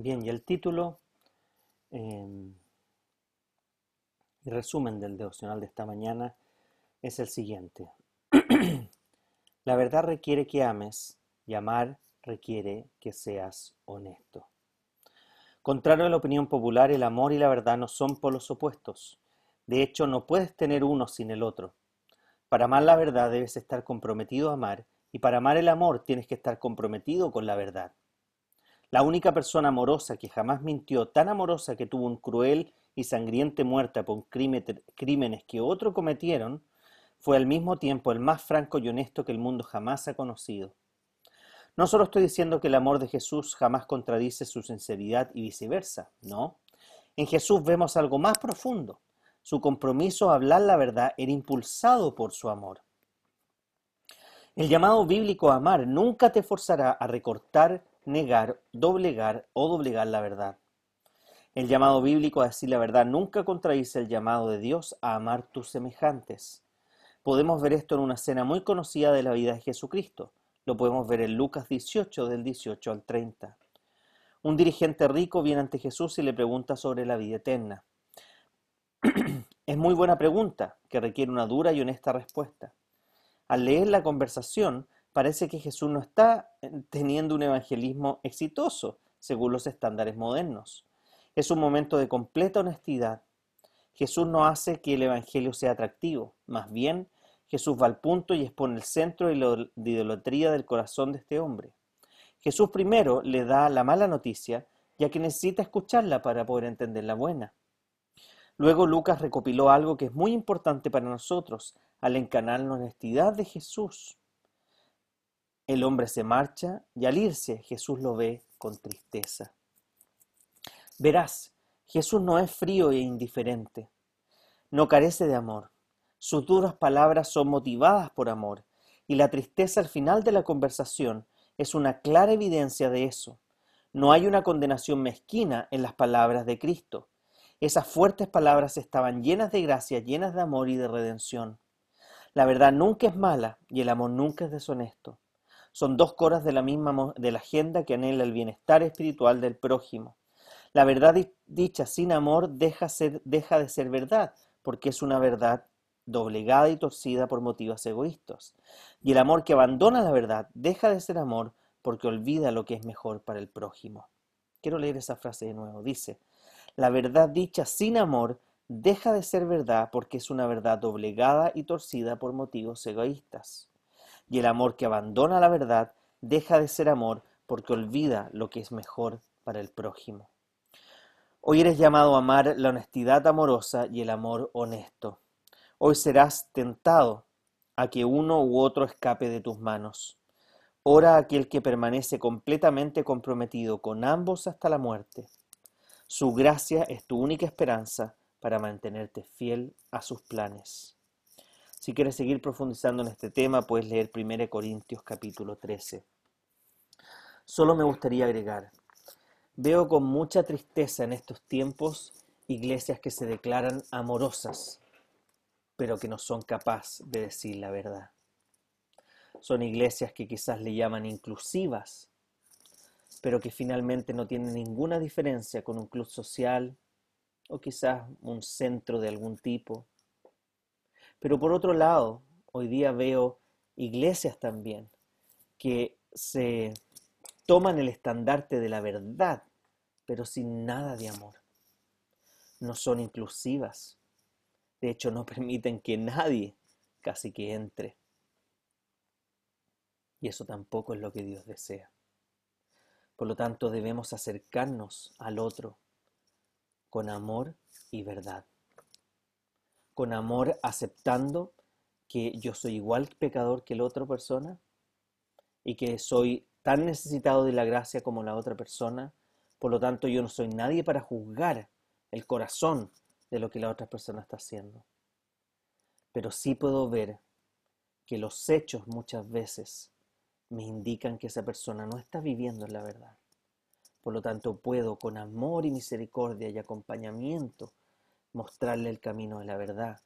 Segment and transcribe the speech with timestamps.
[0.00, 1.00] Bien, y el título
[1.90, 2.54] em,
[4.44, 6.36] y resumen del devocional de esta mañana
[7.02, 7.90] es el siguiente.
[9.64, 14.46] la verdad requiere que ames y amar requiere que seas honesto.
[15.62, 19.18] Contrario a la opinión popular, el amor y la verdad no son polos opuestos.
[19.66, 21.74] De hecho, no puedes tener uno sin el otro.
[22.48, 26.28] Para amar la verdad debes estar comprometido a amar y para amar el amor tienes
[26.28, 27.94] que estar comprometido con la verdad.
[28.90, 33.62] La única persona amorosa que jamás mintió, tan amorosa que tuvo un cruel y sangriente
[33.62, 36.64] muerte por crímenes que otros cometieron,
[37.18, 40.74] fue al mismo tiempo el más franco y honesto que el mundo jamás ha conocido.
[41.76, 46.10] No solo estoy diciendo que el amor de Jesús jamás contradice su sinceridad y viceversa,
[46.22, 46.58] no.
[47.16, 49.00] En Jesús vemos algo más profundo.
[49.42, 52.82] Su compromiso a hablar la verdad era impulsado por su amor.
[54.56, 60.20] El llamado bíblico a amar nunca te forzará a recortar negar, doblegar o doblegar la
[60.20, 60.58] verdad.
[61.54, 65.46] El llamado bíblico a decir la verdad nunca contradice el llamado de Dios a amar
[65.52, 66.64] tus semejantes.
[67.22, 70.32] Podemos ver esto en una escena muy conocida de la vida de Jesucristo.
[70.64, 73.56] Lo podemos ver en Lucas 18 del 18 al 30.
[74.42, 77.84] Un dirigente rico viene ante Jesús y le pregunta sobre la vida eterna.
[79.66, 82.72] es muy buena pregunta que requiere una dura y honesta respuesta.
[83.48, 84.86] Al leer la conversación,
[85.18, 90.86] parece que Jesús no está eh, teniendo un evangelismo exitoso según los estándares modernos.
[91.34, 93.22] Es un momento de completa honestidad.
[93.94, 97.08] Jesús no hace que el evangelio sea atractivo, más bien
[97.48, 101.72] Jesús va al punto y expone el centro de idolatría del corazón de este hombre.
[102.38, 104.68] Jesús primero le da la mala noticia,
[104.98, 107.54] ya que necesita escucharla para poder entender la buena.
[108.56, 113.44] Luego Lucas recopiló algo que es muy importante para nosotros al encanar la honestidad de
[113.44, 114.16] Jesús.
[115.68, 119.52] El hombre se marcha y al irse Jesús lo ve con tristeza.
[120.98, 121.52] Verás,
[121.86, 123.90] Jesús no es frío e indiferente,
[124.70, 125.70] no carece de amor.
[126.16, 128.64] Sus duras palabras son motivadas por amor
[129.06, 133.38] y la tristeza al final de la conversación es una clara evidencia de eso.
[133.92, 137.10] No hay una condenación mezquina en las palabras de Cristo.
[137.60, 141.60] Esas fuertes palabras estaban llenas de gracia, llenas de amor y de redención.
[142.32, 145.18] La verdad nunca es mala y el amor nunca es deshonesto.
[145.72, 149.56] Son dos coras de la misma de la agenda que anhela el bienestar espiritual del
[149.56, 150.16] prójimo.
[150.72, 152.88] La verdad dicha sin amor deja,
[153.24, 155.66] deja de ser verdad, porque es una verdad
[156.04, 158.54] doblegada y torcida por motivos egoístas.
[159.00, 161.52] Y el amor que abandona la verdad deja de ser amor
[161.82, 164.08] porque olvida lo que es mejor para el prójimo.
[164.60, 165.82] Quiero leer esa frase de nuevo.
[165.82, 166.18] Dice,
[166.76, 171.64] la verdad dicha sin amor deja de ser verdad porque es una verdad doblegada y
[171.64, 173.67] torcida por motivos egoístas
[174.28, 178.60] y el amor que abandona la verdad deja de ser amor porque olvida lo que
[178.60, 180.30] es mejor para el prójimo.
[181.40, 185.20] Hoy eres llamado a amar la honestidad amorosa y el amor honesto.
[185.78, 187.26] Hoy serás tentado
[187.76, 190.18] a que uno u otro escape de tus manos.
[190.82, 195.28] Ora a aquel que permanece completamente comprometido con ambos hasta la muerte.
[196.06, 200.97] Su gracia es tu única esperanza para mantenerte fiel a sus planes.
[201.80, 206.04] Si quieres seguir profundizando en este tema, puedes leer 1 Corintios capítulo 13.
[207.44, 208.72] Solo me gustaría agregar,
[209.54, 212.12] veo con mucha tristeza en estos tiempos
[212.48, 214.80] iglesias que se declaran amorosas,
[215.76, 218.10] pero que no son capaces de decir la verdad.
[219.40, 222.10] Son iglesias que quizás le llaman inclusivas,
[223.22, 226.76] pero que finalmente no tienen ninguna diferencia con un club social
[227.48, 229.86] o quizás un centro de algún tipo
[231.20, 232.22] pero por otro lado,
[232.52, 233.40] hoy día veo
[233.76, 234.90] iglesias también
[235.58, 236.74] que se
[237.46, 239.42] toman el estandarte de la verdad,
[240.06, 241.34] pero sin nada de amor.
[242.60, 243.98] No son inclusivas.
[244.80, 246.56] De hecho, no permiten que nadie
[247.00, 247.96] casi que entre.
[250.20, 251.90] Y eso tampoco es lo que Dios desea.
[253.16, 255.78] Por lo tanto, debemos acercarnos al otro
[256.90, 257.54] con amor
[257.90, 258.44] y verdad
[259.98, 261.54] con amor aceptando
[262.06, 264.60] que yo soy igual pecador que la otra persona
[265.64, 269.12] y que soy tan necesitado de la gracia como la otra persona.
[269.58, 271.68] Por lo tanto, yo no soy nadie para juzgar
[272.12, 272.92] el corazón
[273.28, 274.84] de lo que la otra persona está haciendo.
[276.12, 277.18] Pero sí puedo ver
[278.06, 279.90] que los hechos muchas veces
[280.48, 283.18] me indican que esa persona no está viviendo en la verdad.
[284.00, 287.72] Por lo tanto, puedo con amor y misericordia y acompañamiento
[288.32, 290.00] mostrarle el camino de la verdad,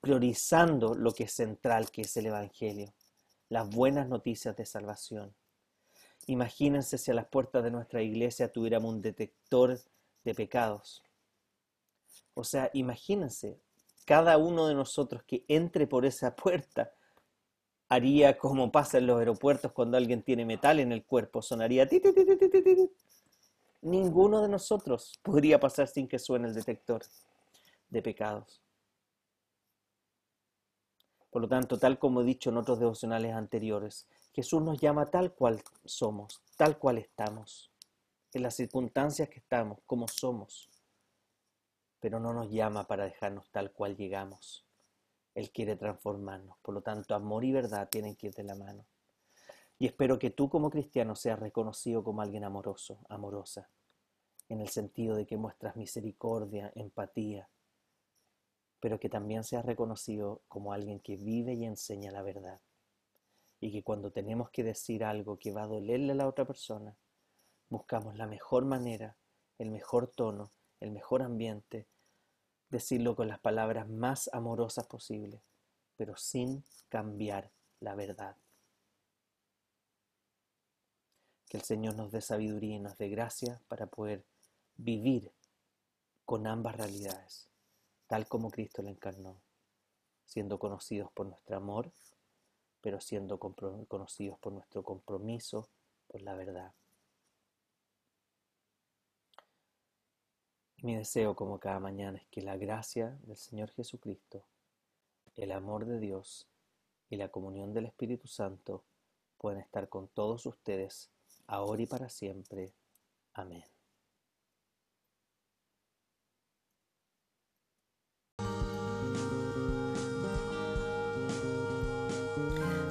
[0.00, 2.92] priorizando lo que es central, que es el Evangelio,
[3.48, 5.34] las buenas noticias de salvación.
[6.26, 9.78] Imagínense si a las puertas de nuestra iglesia tuviéramos un detector
[10.24, 11.02] de pecados.
[12.34, 13.58] O sea, imagínense,
[14.04, 16.92] cada uno de nosotros que entre por esa puerta
[17.88, 21.88] haría como pasa en los aeropuertos cuando alguien tiene metal en el cuerpo, sonaría
[23.80, 27.02] Ninguno de nosotros podría pasar sin que suene el detector
[27.90, 28.62] de pecados.
[31.30, 35.32] Por lo tanto, tal como he dicho en otros devocionales anteriores, Jesús nos llama tal
[35.32, 37.70] cual somos, tal cual estamos,
[38.32, 40.68] en las circunstancias que estamos, como somos,
[42.00, 44.64] pero no nos llama para dejarnos tal cual llegamos.
[45.34, 46.56] Él quiere transformarnos.
[46.62, 48.84] Por lo tanto, amor y verdad tienen que ir de la mano.
[49.78, 53.68] Y espero que tú como cristiano seas reconocido como alguien amoroso, amorosa,
[54.48, 57.48] en el sentido de que muestras misericordia, empatía,
[58.80, 62.60] pero que también seas reconocido como alguien que vive y enseña la verdad.
[63.60, 66.96] Y que cuando tenemos que decir algo que va a dolerle a la otra persona,
[67.68, 69.16] buscamos la mejor manera,
[69.58, 71.86] el mejor tono, el mejor ambiente,
[72.70, 75.40] decirlo con las palabras más amorosas posibles,
[75.96, 78.36] pero sin cambiar la verdad.
[81.48, 84.24] Que el Señor nos dé sabiduría y nos dé gracia para poder
[84.76, 85.32] vivir
[86.24, 87.48] con ambas realidades,
[88.08, 89.40] tal como Cristo la encarnó,
[90.24, 91.92] siendo conocidos por nuestro amor,
[92.80, 95.68] pero siendo conocidos por nuestro compromiso
[96.08, 96.72] por la verdad.
[100.80, 104.44] Mi deseo como cada mañana es que la gracia del Señor Jesucristo,
[105.34, 106.48] el amor de Dios
[107.10, 108.84] y la comunión del Espíritu Santo
[109.38, 111.10] puedan estar con todos ustedes
[111.46, 112.72] ahora y para siempre.
[113.34, 113.64] Amén.